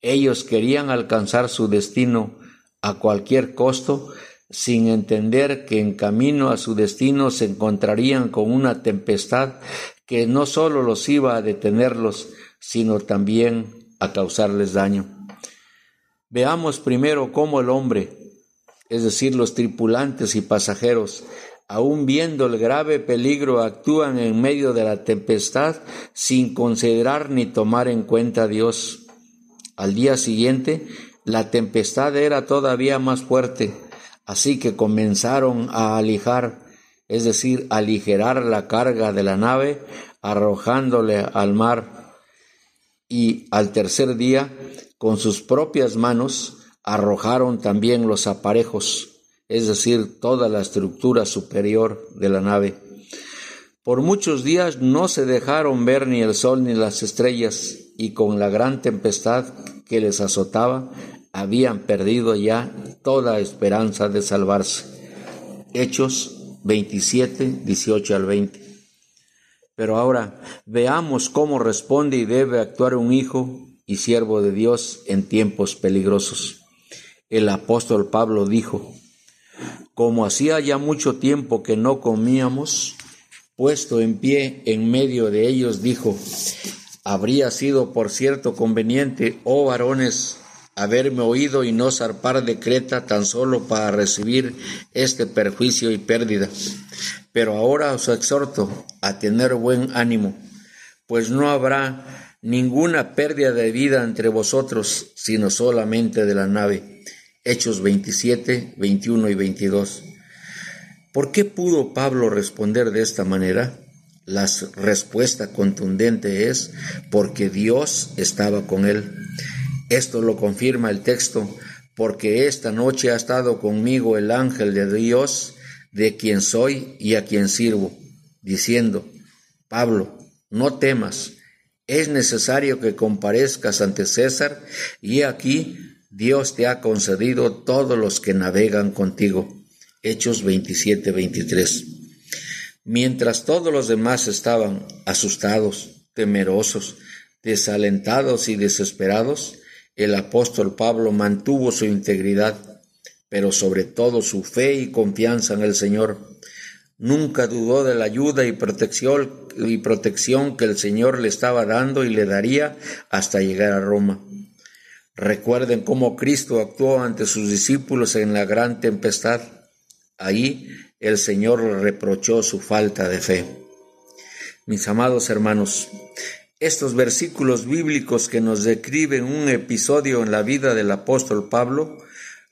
Ellos 0.00 0.44
querían 0.44 0.90
alcanzar 0.90 1.48
su 1.48 1.68
destino 1.68 2.38
a 2.82 2.98
cualquier 2.98 3.54
costo 3.54 4.12
sin 4.50 4.88
entender 4.88 5.64
que 5.64 5.80
en 5.80 5.94
camino 5.94 6.50
a 6.50 6.56
su 6.56 6.74
destino 6.74 7.30
se 7.30 7.44
encontrarían 7.46 8.28
con 8.28 8.50
una 8.50 8.82
tempestad 8.82 9.54
que 10.06 10.26
no 10.26 10.44
solo 10.44 10.82
los 10.82 11.08
iba 11.08 11.36
a 11.36 11.42
detenerlos, 11.42 12.30
sino 12.58 12.98
también 12.98 13.66
a 14.00 14.12
causarles 14.12 14.72
daño. 14.72 15.06
Veamos 16.28 16.80
primero 16.80 17.32
cómo 17.32 17.60
el 17.60 17.70
hombre, 17.70 18.12
es 18.88 19.04
decir, 19.04 19.36
los 19.36 19.54
tripulantes 19.54 20.34
y 20.34 20.40
pasajeros, 20.40 21.24
aun 21.68 22.04
viendo 22.06 22.46
el 22.46 22.58
grave 22.58 22.98
peligro, 22.98 23.62
actúan 23.62 24.18
en 24.18 24.40
medio 24.40 24.72
de 24.72 24.82
la 24.82 25.04
tempestad 25.04 25.76
sin 26.12 26.54
considerar 26.54 27.30
ni 27.30 27.46
tomar 27.46 27.86
en 27.86 28.02
cuenta 28.02 28.42
a 28.42 28.48
Dios. 28.48 29.06
Al 29.76 29.94
día 29.94 30.16
siguiente, 30.16 30.88
la 31.24 31.52
tempestad 31.52 32.16
era 32.16 32.46
todavía 32.46 32.98
más 32.98 33.22
fuerte, 33.22 33.72
Así 34.30 34.60
que 34.60 34.76
comenzaron 34.76 35.66
a 35.72 35.98
alijar, 35.98 36.60
es 37.08 37.24
decir, 37.24 37.66
aligerar 37.68 38.44
la 38.44 38.68
carga 38.68 39.12
de 39.12 39.24
la 39.24 39.36
nave, 39.36 39.82
arrojándole 40.22 41.18
al 41.18 41.52
mar. 41.52 42.14
Y 43.08 43.48
al 43.50 43.72
tercer 43.72 44.16
día, 44.16 44.56
con 44.98 45.18
sus 45.18 45.42
propias 45.42 45.96
manos, 45.96 46.58
arrojaron 46.84 47.60
también 47.60 48.06
los 48.06 48.28
aparejos, 48.28 49.16
es 49.48 49.66
decir, 49.66 50.20
toda 50.20 50.48
la 50.48 50.60
estructura 50.60 51.26
superior 51.26 52.06
de 52.14 52.28
la 52.28 52.40
nave. 52.40 52.78
Por 53.82 54.00
muchos 54.00 54.44
días 54.44 54.76
no 54.78 55.08
se 55.08 55.26
dejaron 55.26 55.84
ver 55.84 56.06
ni 56.06 56.22
el 56.22 56.36
sol 56.36 56.62
ni 56.62 56.74
las 56.74 57.02
estrellas, 57.02 57.78
y 57.98 58.12
con 58.12 58.38
la 58.38 58.48
gran 58.48 58.80
tempestad 58.80 59.52
que 59.86 59.98
les 59.98 60.20
azotaba, 60.20 60.92
habían 61.32 61.80
perdido 61.80 62.34
ya 62.34 62.74
toda 63.02 63.40
esperanza 63.40 64.08
de 64.08 64.22
salvarse. 64.22 64.84
Hechos 65.72 66.58
27, 66.64 67.60
18 67.64 68.16
al 68.16 68.26
20. 68.26 68.60
Pero 69.74 69.96
ahora 69.96 70.40
veamos 70.66 71.30
cómo 71.30 71.58
responde 71.58 72.16
y 72.18 72.24
debe 72.24 72.60
actuar 72.60 72.96
un 72.96 73.12
hijo 73.12 73.68
y 73.86 73.96
siervo 73.96 74.42
de 74.42 74.52
Dios 74.52 75.02
en 75.06 75.22
tiempos 75.24 75.74
peligrosos. 75.74 76.60
El 77.28 77.48
apóstol 77.48 78.10
Pablo 78.10 78.46
dijo, 78.46 78.94
como 79.94 80.24
hacía 80.24 80.60
ya 80.60 80.78
mucho 80.78 81.16
tiempo 81.16 81.62
que 81.62 81.76
no 81.76 82.00
comíamos, 82.00 82.96
puesto 83.56 84.00
en 84.00 84.18
pie 84.18 84.62
en 84.66 84.90
medio 84.90 85.30
de 85.30 85.48
ellos, 85.48 85.82
dijo, 85.82 86.16
habría 87.04 87.50
sido 87.50 87.92
por 87.92 88.10
cierto 88.10 88.54
conveniente, 88.54 89.38
oh 89.44 89.66
varones, 89.66 90.40
haberme 90.76 91.22
oído 91.22 91.64
y 91.64 91.72
no 91.72 91.90
zarpar 91.90 92.44
de 92.44 92.58
Creta 92.58 93.06
tan 93.06 93.26
solo 93.26 93.68
para 93.68 93.90
recibir 93.90 94.54
este 94.94 95.26
perjuicio 95.26 95.90
y 95.90 95.98
pérdida. 95.98 96.48
Pero 97.32 97.56
ahora 97.56 97.92
os 97.92 98.08
exhorto 98.08 98.86
a 99.00 99.18
tener 99.18 99.54
buen 99.54 99.96
ánimo, 99.96 100.36
pues 101.06 101.30
no 101.30 101.50
habrá 101.50 102.36
ninguna 102.42 103.14
pérdida 103.14 103.52
de 103.52 103.70
vida 103.70 104.02
entre 104.02 104.28
vosotros, 104.28 105.12
sino 105.14 105.50
solamente 105.50 106.24
de 106.24 106.34
la 106.34 106.46
nave. 106.46 107.02
Hechos 107.44 107.82
27, 107.82 108.74
21 108.76 109.28
y 109.30 109.34
22. 109.34 110.04
¿Por 111.12 111.32
qué 111.32 111.44
pudo 111.44 111.92
Pablo 111.92 112.30
responder 112.30 112.90
de 112.90 113.02
esta 113.02 113.24
manera? 113.24 113.78
La 114.26 114.48
respuesta 114.76 115.48
contundente 115.48 116.48
es 116.48 116.70
porque 117.10 117.50
Dios 117.50 118.10
estaba 118.16 118.66
con 118.66 118.86
él. 118.86 119.19
Esto 119.90 120.22
lo 120.22 120.36
confirma 120.36 120.88
el 120.88 121.02
texto, 121.02 121.58
porque 121.96 122.46
esta 122.46 122.70
noche 122.70 123.10
ha 123.10 123.16
estado 123.16 123.60
conmigo 123.60 124.16
el 124.16 124.30
ángel 124.30 124.72
de 124.72 124.90
Dios, 124.90 125.56
de 125.90 126.16
quien 126.16 126.40
soy 126.40 126.96
y 127.00 127.16
a 127.16 127.24
quien 127.24 127.48
sirvo, 127.48 127.92
diciendo, 128.40 129.04
Pablo, 129.66 130.16
no 130.48 130.78
temas, 130.78 131.32
es 131.88 132.08
necesario 132.08 132.78
que 132.80 132.94
comparezcas 132.94 133.80
ante 133.80 134.06
César, 134.06 134.62
y 135.00 135.22
aquí 135.22 135.76
Dios 136.08 136.54
te 136.54 136.68
ha 136.68 136.80
concedido 136.80 137.52
todos 137.64 137.98
los 137.98 138.20
que 138.20 138.32
navegan 138.32 138.92
contigo. 138.92 139.60
Hechos 140.02 140.44
27, 140.44 141.10
23. 141.10 141.84
Mientras 142.84 143.44
todos 143.44 143.72
los 143.72 143.88
demás 143.88 144.28
estaban 144.28 144.86
asustados, 145.04 146.06
temerosos, 146.14 146.96
desalentados 147.42 148.48
y 148.48 148.54
desesperados, 148.54 149.59
el 149.96 150.14
apóstol 150.14 150.74
Pablo 150.74 151.12
mantuvo 151.12 151.72
su 151.72 151.84
integridad, 151.84 152.82
pero 153.28 153.52
sobre 153.52 153.84
todo 153.84 154.22
su 154.22 154.42
fe 154.42 154.74
y 154.74 154.90
confianza 154.90 155.54
en 155.54 155.62
el 155.62 155.74
Señor. 155.74 156.18
Nunca 156.98 157.46
dudó 157.46 157.84
de 157.84 157.94
la 157.94 158.04
ayuda 158.04 158.44
y 158.44 158.52
protección, 158.52 159.48
y 159.56 159.78
protección 159.78 160.56
que 160.56 160.66
el 160.66 160.76
Señor 160.76 161.18
le 161.18 161.28
estaba 161.28 161.64
dando 161.64 162.04
y 162.04 162.10
le 162.10 162.26
daría 162.26 162.76
hasta 163.10 163.40
llegar 163.40 163.72
a 163.72 163.80
Roma. 163.80 164.20
Recuerden 165.16 165.82
cómo 165.82 166.16
Cristo 166.16 166.60
actuó 166.60 167.00
ante 167.00 167.26
sus 167.26 167.50
discípulos 167.50 168.16
en 168.16 168.32
la 168.32 168.44
gran 168.44 168.80
tempestad. 168.80 169.40
Ahí 170.16 170.68
el 170.98 171.18
Señor 171.18 171.60
reprochó 171.82 172.42
su 172.42 172.60
falta 172.60 173.08
de 173.08 173.18
fe. 173.18 173.44
Mis 174.66 174.86
amados 174.88 175.30
hermanos, 175.30 175.88
estos 176.60 176.94
versículos 176.94 177.66
bíblicos 177.66 178.28
que 178.28 178.42
nos 178.42 178.64
describen 178.64 179.24
un 179.24 179.48
episodio 179.48 180.22
en 180.22 180.30
la 180.30 180.42
vida 180.42 180.74
del 180.74 180.90
apóstol 180.90 181.48
Pablo 181.48 181.96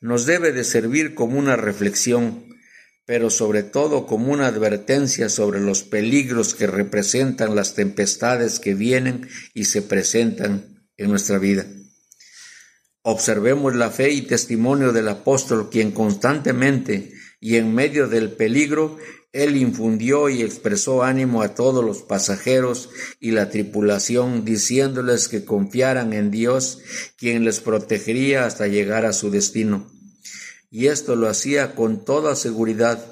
nos 0.01 0.25
debe 0.25 0.53
de 0.53 0.65
servir 0.65 1.15
como 1.15 1.39
una 1.39 1.57
reflexión, 1.57 2.57
pero 3.05 3.29
sobre 3.29 3.63
todo 3.63 4.07
como 4.07 4.33
una 4.33 4.47
advertencia 4.47 5.29
sobre 5.29 5.61
los 5.61 5.83
peligros 5.83 6.55
que 6.55 6.67
representan 6.67 7.55
las 7.55 7.75
tempestades 7.75 8.61
que 8.61 8.75
vienen 8.75 9.29
y 9.53 9.65
se 9.65 9.83
presentan 9.83 10.89
en 10.97 11.11
nuestra 11.11 11.39
vida. 11.39 11.67
Observemos 13.03 13.77
la 13.77 13.91
fe 13.91 14.11
y 14.11 14.23
testimonio 14.23 14.93
del 14.93 15.09
apóstol, 15.09 15.69
quien 15.71 15.93
constantemente 15.93 17.13
y 17.41 17.57
en 17.57 17.75
medio 17.75 18.09
del 18.09 18.33
peligro, 18.33 18.97
él 19.33 19.57
infundió 19.57 20.31
y 20.31 20.43
expresó 20.43 21.03
ánimo 21.03 21.43
a 21.43 21.55
todos 21.55 21.85
los 21.85 22.03
pasajeros 22.03 22.89
y 23.21 23.33
la 23.33 23.51
tripulación, 23.51 24.45
diciéndoles 24.45 25.29
que 25.29 25.45
confiaran 25.45 26.13
en 26.13 26.31
Dios, 26.31 26.79
quien 27.19 27.45
les 27.45 27.61
protegería 27.61 28.47
hasta 28.47 28.69
llegar 28.69 29.05
a 29.05 29.13
su 29.13 29.31
destino. 29.31 29.91
Y 30.71 30.87
esto 30.87 31.15
lo 31.15 31.29
hacía 31.29 31.75
con 31.75 32.05
toda 32.05 32.37
seguridad, 32.37 33.05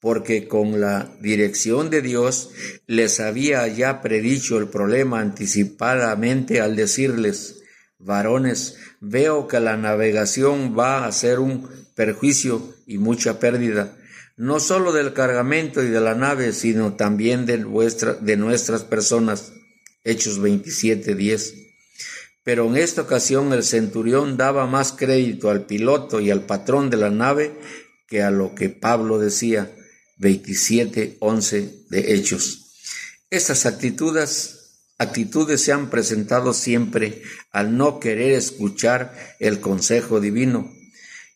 porque 0.00 0.48
con 0.48 0.80
la 0.80 1.16
dirección 1.20 1.90
de 1.90 2.02
Dios 2.02 2.50
les 2.88 3.20
había 3.20 3.68
ya 3.68 4.02
predicho 4.02 4.58
el 4.58 4.68
problema 4.68 5.20
anticipadamente 5.20 6.60
al 6.60 6.74
decirles, 6.74 7.62
varones, 8.00 8.78
veo 9.00 9.46
que 9.46 9.60
la 9.60 9.76
navegación 9.76 10.76
va 10.76 11.06
a 11.06 11.12
ser 11.12 11.38
un 11.38 11.68
perjuicio 11.94 12.74
y 12.84 12.98
mucha 12.98 13.38
pérdida, 13.38 13.96
no 14.42 14.58
solo 14.58 14.90
del 14.92 15.12
cargamento 15.12 15.84
y 15.84 15.88
de 15.88 16.00
la 16.00 16.16
nave, 16.16 16.52
sino 16.52 16.94
también 16.94 17.46
de, 17.46 17.58
de 17.58 18.36
nuestras 18.36 18.82
personas. 18.82 19.52
Hechos 20.02 20.40
27, 20.40 21.14
10. 21.14 21.54
Pero 22.42 22.66
en 22.66 22.76
esta 22.76 23.02
ocasión 23.02 23.52
el 23.52 23.62
centurión 23.62 24.36
daba 24.36 24.66
más 24.66 24.90
crédito 24.90 25.48
al 25.48 25.64
piloto 25.66 26.18
y 26.18 26.32
al 26.32 26.44
patrón 26.44 26.90
de 26.90 26.96
la 26.96 27.10
nave 27.10 27.52
que 28.08 28.24
a 28.24 28.32
lo 28.32 28.56
que 28.56 28.68
Pablo 28.68 29.20
decía. 29.20 29.70
27, 30.18 31.18
11 31.20 31.84
de 31.90 32.14
Hechos. 32.14 32.74
Estas 33.30 33.64
actitudes 33.64 34.58
actitudes 34.98 35.62
se 35.62 35.72
han 35.72 35.88
presentado 35.88 36.52
siempre 36.52 37.22
al 37.52 37.76
no 37.76 38.00
querer 38.00 38.32
escuchar 38.32 39.14
el 39.38 39.60
consejo 39.60 40.20
divino 40.20 40.81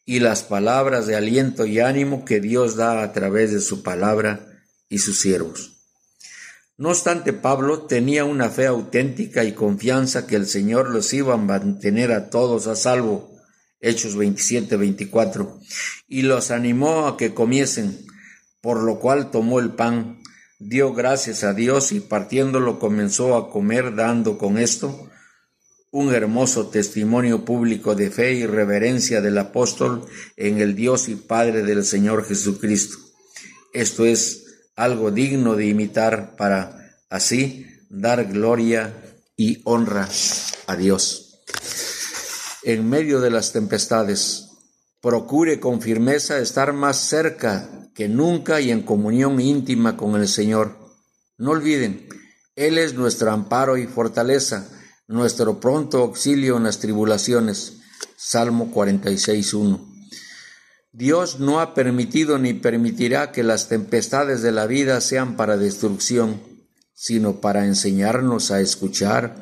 y 0.07 0.21
las 0.21 0.45
palabras 0.45 1.09
de 1.09 1.17
aliento 1.17 1.67
y 1.67 1.81
ánimo 1.81 2.25
que 2.25 2.41
Dios 2.41 2.77
da 2.77 3.03
a 3.03 3.13
través 3.13 3.53
de 3.53 3.61
su 3.61 3.83
palabra 3.83 4.63
y 4.89 4.99
sus 4.99 5.21
siervos. 5.21 5.73
No 6.79 6.91
obstante, 6.91 7.33
Pablo 7.33 7.83
tenía 7.83 8.25
una 8.25 8.49
fe 8.49 8.67
auténtica 8.67 9.43
y 9.43 9.53
confianza 9.53 10.27
que 10.29 10.37
el 10.37 10.47
Señor 10.47 10.91
los 10.91 11.13
iba 11.13 11.35
a 11.35 11.39
mantener 11.39 12.13
a 12.13 12.31
todos 12.31 12.69
a 12.69 12.77
salvo. 12.77 13.35
Hechos 13.81 14.15
27, 14.15 14.77
24. 14.77 15.59
Y 16.07 16.23
los 16.23 16.51
animó 16.51 17.09
a 17.09 17.17
que 17.17 17.35
comiesen, 17.35 18.07
por 18.61 18.83
lo 18.83 19.01
cual 19.01 19.31
tomó 19.31 19.59
el 19.59 19.71
pan, 19.71 20.23
dio 20.61 20.93
gracias 20.93 21.43
a 21.43 21.53
Dios 21.53 21.91
y 21.93 22.01
partiéndolo 22.01 22.79
comenzó 22.79 23.37
a 23.37 23.51
comer 23.51 23.97
dando 23.97 24.39
con 24.39 24.57
esto 24.57 25.11
un 25.91 26.15
hermoso 26.15 26.69
testimonio 26.69 27.45
público 27.45 27.95
de 27.95 28.11
fe 28.11 28.35
y 28.35 28.47
reverencia 28.47 29.21
del 29.21 29.39
apóstol 29.39 30.07
en 30.37 30.59
el 30.61 30.75
Dios 30.75 31.09
y 31.09 31.15
Padre 31.15 31.63
del 31.63 31.85
Señor 31.85 32.25
Jesucristo. 32.25 32.99
Esto 33.73 34.05
es 34.05 34.45
algo 34.75 35.11
digno 35.11 35.55
de 35.55 35.67
imitar 35.67 36.37
para 36.37 36.97
así 37.09 37.67
dar 37.89 38.25
gloria 38.27 38.95
y 39.37 39.61
honra 39.65 40.09
a 40.67 40.77
Dios. 40.77 41.41
En 42.63 42.89
medio 42.89 43.21
de 43.21 43.31
las 43.31 43.53
tempestades, 43.53 44.49
procure 45.01 45.61
con 45.61 45.81
firmeza 45.81 46.39
estar 46.39 46.73
más 46.73 46.97
cerca 46.97 47.71
que 47.95 48.09
nunca 48.09 48.61
y 48.61 48.71
en 48.71 48.83
comunión 48.83 49.41
íntima 49.41 49.97
con 49.97 50.17
el 50.17 50.27
Señor. 50.27 50.77
No 51.39 51.53
olviden, 51.53 52.09
Él 52.57 52.77
es 52.77 52.95
nuestro 52.95 53.31
amparo 53.31 53.77
y 53.77 53.87
fortaleza, 53.87 54.69
nuestro 55.09 55.61
pronto 55.61 55.99
auxilio 55.99 56.57
en 56.57 56.65
las 56.65 56.79
tribulaciones. 56.79 57.79
Salmo 58.17 58.73
46.1. 58.73 59.81
Dios 60.93 61.41
no 61.41 61.61
ha 61.61 61.75
permitido 61.75 62.39
ni 62.39 62.55
permitirá 62.55 63.31
que 63.31 63.43
las 63.43 63.69
tempestades 63.69 64.43
de 64.43 64.53
la 64.53 64.67
vida 64.67 65.01
sean 65.01 65.37
para 65.37 65.59
destrucción, 65.59 66.41
sino 66.95 67.41
para 67.41 67.67
enseñarnos 67.67 68.51
a 68.51 68.61
escuchar, 68.61 69.37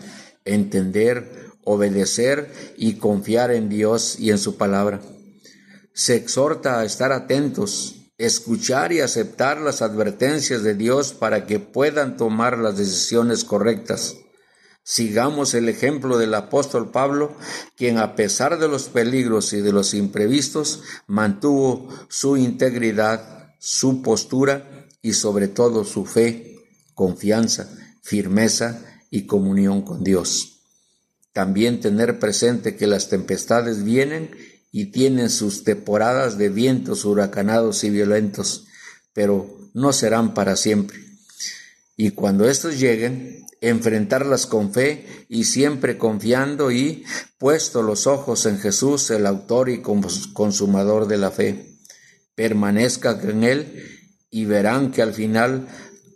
entender, 0.44 1.52
obedecer 1.62 2.52
y 2.76 2.94
confiar 2.94 3.52
en 3.52 3.68
Dios 3.68 4.18
y 4.18 4.30
en 4.30 4.38
su 4.38 4.56
palabra. 4.56 5.00
Se 5.92 6.16
exhorta 6.16 6.80
a 6.80 6.84
estar 6.84 7.12
atentos, 7.12 8.10
escuchar 8.18 8.92
y 8.92 9.00
aceptar 9.00 9.60
las 9.60 9.80
advertencias 9.80 10.64
de 10.64 10.74
Dios 10.74 11.12
para 11.12 11.46
que 11.46 11.60
puedan 11.60 12.16
tomar 12.16 12.58
las 12.58 12.76
decisiones 12.76 13.44
correctas. 13.44 14.16
Sigamos 14.86 15.54
el 15.54 15.70
ejemplo 15.70 16.18
del 16.18 16.34
apóstol 16.34 16.90
Pablo, 16.90 17.34
quien 17.74 17.96
a 17.96 18.14
pesar 18.14 18.58
de 18.58 18.68
los 18.68 18.84
peligros 18.90 19.54
y 19.54 19.62
de 19.62 19.72
los 19.72 19.94
imprevistos, 19.94 20.82
mantuvo 21.06 21.88
su 22.08 22.36
integridad, 22.36 23.54
su 23.58 24.02
postura 24.02 24.86
y 25.00 25.14
sobre 25.14 25.48
todo 25.48 25.84
su 25.84 26.04
fe, 26.04 26.58
confianza, 26.92 27.74
firmeza 28.02 28.84
y 29.10 29.24
comunión 29.26 29.80
con 29.80 30.04
Dios. 30.04 30.60
También 31.32 31.80
tener 31.80 32.18
presente 32.18 32.76
que 32.76 32.86
las 32.86 33.08
tempestades 33.08 33.84
vienen 33.84 34.36
y 34.70 34.86
tienen 34.86 35.30
sus 35.30 35.64
temporadas 35.64 36.36
de 36.36 36.50
vientos 36.50 37.06
huracanados 37.06 37.84
y 37.84 37.90
violentos, 37.90 38.66
pero 39.14 39.70
no 39.72 39.94
serán 39.94 40.34
para 40.34 40.56
siempre. 40.56 41.13
Y 41.96 42.10
cuando 42.10 42.48
estos 42.48 42.78
lleguen, 42.78 43.46
enfrentarlas 43.60 44.46
con 44.46 44.72
fe 44.72 45.06
y 45.28 45.44
siempre 45.44 45.96
confiando 45.96 46.70
y 46.70 47.04
puesto 47.38 47.82
los 47.82 48.06
ojos 48.06 48.46
en 48.46 48.58
Jesús, 48.58 49.10
el 49.10 49.26
autor 49.26 49.68
y 49.68 49.80
consumador 49.80 51.06
de 51.06 51.18
la 51.18 51.30
fe. 51.30 51.78
Permanezca 52.34 53.20
en 53.22 53.44
Él 53.44 53.82
y 54.30 54.44
verán 54.44 54.90
que 54.90 55.02
al 55.02 55.14
final 55.14 55.68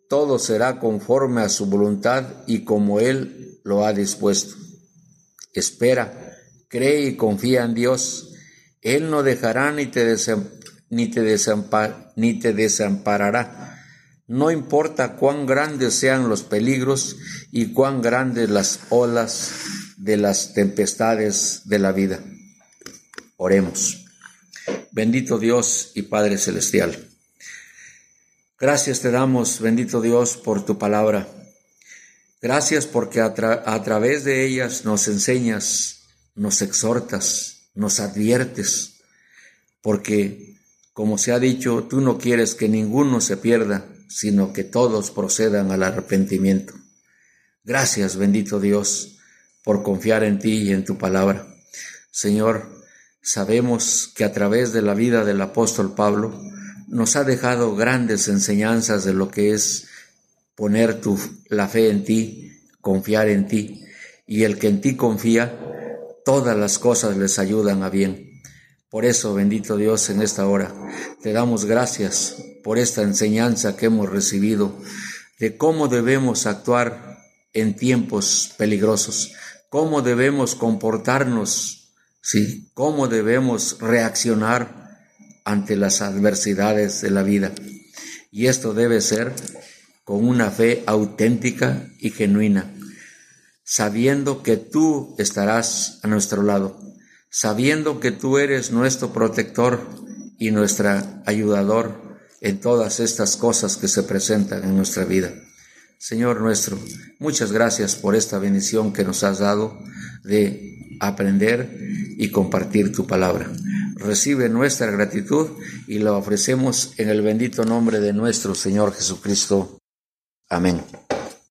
todo 0.09 0.39
será 0.39 0.81
conforme 0.81 1.43
a 1.43 1.49
su 1.49 1.67
voluntad 1.67 2.25
y 2.47 2.65
como 2.65 3.01
Él 3.01 3.61
lo 3.63 3.87
ha 3.87 3.93
dispuesto. 3.93 4.57
Espera, 5.53 6.37
cree 6.69 7.03
y 7.07 7.17
confía 7.17 7.65
en 7.65 7.75
Dios 7.75 8.29
él 8.83 9.11
no 9.11 9.23
dejará 9.23 9.73
ni 9.73 9.87
te, 9.87 10.17
te, 10.17 10.37
ni 10.89 12.39
te 12.39 12.53
desamparará. 12.53 13.68
No 14.29 14.51
importa 14.51 15.17
cuán 15.17 15.47
grandes 15.47 15.95
sean 15.95 16.29
los 16.29 16.43
peligros 16.43 17.17
y 17.51 17.73
cuán 17.73 18.03
grandes 18.03 18.51
las 18.51 18.81
olas 18.91 19.53
de 19.97 20.19
las 20.19 20.53
tempestades 20.53 21.63
de 21.65 21.79
la 21.79 21.93
vida. 21.93 22.21
Oremos. 23.39 24.05
Bendito 24.93 25.39
Dios 25.39 25.93
y 25.95 26.03
Padre 26.03 26.37
Celestial. 26.37 27.09
Gracias 28.61 29.01
te 29.01 29.11
damos, 29.11 29.61
bendito 29.61 30.03
Dios, 30.03 30.37
por 30.37 30.63
tu 30.67 30.77
palabra. 30.77 31.27
Gracias 32.43 32.87
porque 32.87 33.21
a, 33.21 33.33
través 33.33 34.25
de 34.25 34.45
ellas 34.45 34.85
nos 34.85 35.09
enseñas, 35.09 36.03
nos 36.35 36.61
exhortas, 36.61 37.71
nos 37.75 37.99
adviertes, 37.99 39.01
porque, 39.81 40.57
como 40.93 41.17
se 41.17 41.33
ha 41.33 41.39
dicho, 41.39 41.87
tú 41.89 42.01
no 42.03 42.19
quieres 42.19 42.55
que 42.55 42.69
ninguno 42.69 43.21
se 43.21 43.39
pierda, 43.39 43.87
sino 44.09 44.53
que 44.53 44.65
todos 44.65 45.11
procedan 45.11 45.71
al 45.71 45.83
arrepentimiento. 45.83 46.75
Gracias, 47.65 48.17
bendito 48.17 48.61
Dios, 48.61 49.19
por 49.63 49.83
confiar 49.83 50.25
en 50.25 50.39
ti 50.39 50.63
y 50.63 50.73
en 50.73 50.85
tu 50.85 50.97
palabra. 50.99 51.47
Señor, 52.11 52.69
sabemos 53.21 54.11
que 54.15 54.25
a 54.25 54.33
través 54.33 54.73
de 54.73 54.83
la 54.83 54.95
vida 54.95 55.25
del 55.25 55.41
apóstol 55.41 55.95
Pablo 55.95 56.41
nos 56.89 57.17
ha 57.17 57.25
dejado 57.25 57.77
grandes 57.77 58.29
enseñanzas 58.29 59.05
de 59.05 59.13
lo 59.13 59.31
que 59.31 59.53
es 59.53 59.87
poner 60.55 61.01
tu, 61.01 61.19
la 61.49 61.69
fe 61.69 61.91
en 61.91 62.05
ti, 62.05 62.59
confiar 62.81 63.29
en 63.29 63.47
ti, 63.47 63.85
y 64.27 64.45
el 64.45 64.59
que 64.59 64.69
en 64.69 64.81
ti 64.81 64.97
confía 64.97 65.59
todas 66.25 66.57
las 66.57 66.79
cosas 66.79 67.17
les 67.17 67.39
ayudan 67.39 67.83
a 67.83 67.91
bien. 67.91 68.28
Por 68.91 69.05
eso, 69.05 69.35
bendito 69.35 69.77
Dios, 69.77 70.09
en 70.11 70.23
esta 70.23 70.47
hora 70.47 70.75
te 71.23 71.33
damos 71.33 71.65
gracias 71.65 72.37
por 72.65 72.79
esta 72.79 73.03
enseñanza 73.03 73.77
que 73.77 73.87
hemos 73.87 74.09
recibido 74.09 74.79
de 75.39 75.57
cómo 75.57 75.89
debemos 75.89 76.47
actuar 76.47 77.19
en 77.53 77.77
tiempos 77.77 78.55
peligrosos, 78.57 79.33
cómo 79.69 80.03
debemos 80.03 80.55
comportarnos 80.55 81.79
¿sí? 82.29 82.71
¿Cómo 82.75 83.09
debemos 83.09 83.79
reaccionar 83.81 84.99
ante 85.45 85.77
las 85.77 86.03
adversidades 86.03 87.01
de 87.01 87.11
la 87.11 87.23
vida? 87.23 87.53
Y 88.31 88.49
esto 88.49 88.75
debe 88.75 89.01
ser 89.01 89.33
con 90.05 90.27
una 90.29 90.51
fe 90.51 90.83
auténtica 90.87 91.89
y 91.99 92.11
genuina, 92.11 92.71
sabiendo 93.65 94.43
que 94.43 94.59
tú 94.59 95.15
estarás 95.19 96.01
a 96.03 96.09
nuestro 96.09 96.43
lado, 96.43 96.79
sabiendo 97.31 98.01
que 98.01 98.11
tú 98.11 98.39
eres 98.39 98.71
nuestro 98.71 99.13
protector 99.13 99.87
y 100.39 100.51
nuestro 100.51 100.91
ayudador 101.27 102.19
en 102.41 102.61
todas 102.61 103.01
estas 103.01 103.37
cosas 103.37 103.77
que 103.77 103.89
se 103.89 104.03
presentan 104.03 104.65
en 104.65 104.77
nuestra 104.77 105.05
vida. 105.05 105.33
Señor 105.99 106.41
nuestro, 106.41 106.79
muchas 107.19 107.51
gracias 107.51 107.97
por 107.97 108.15
esta 108.15 108.39
bendición 108.39 108.93
que 108.93 109.05
nos 109.05 109.25
has 109.25 109.41
dado 109.41 109.77
de 110.23 110.97
aprender 111.01 111.77
y 112.17 112.31
compartir 112.31 112.93
tu 112.93 113.07
palabra. 113.07 113.51
Recibe 113.97 114.49
nuestra 114.49 114.91
gratitud 114.93 115.49
y 115.89 115.99
la 115.99 116.13
ofrecemos 116.13 116.95
en 116.99 117.09
el 117.09 117.23
bendito 117.23 117.65
nombre 117.65 117.99
de 117.99 118.13
nuestro 118.13 118.55
Señor 118.55 118.95
Jesucristo. 118.95 119.79
Amén. 120.49 120.83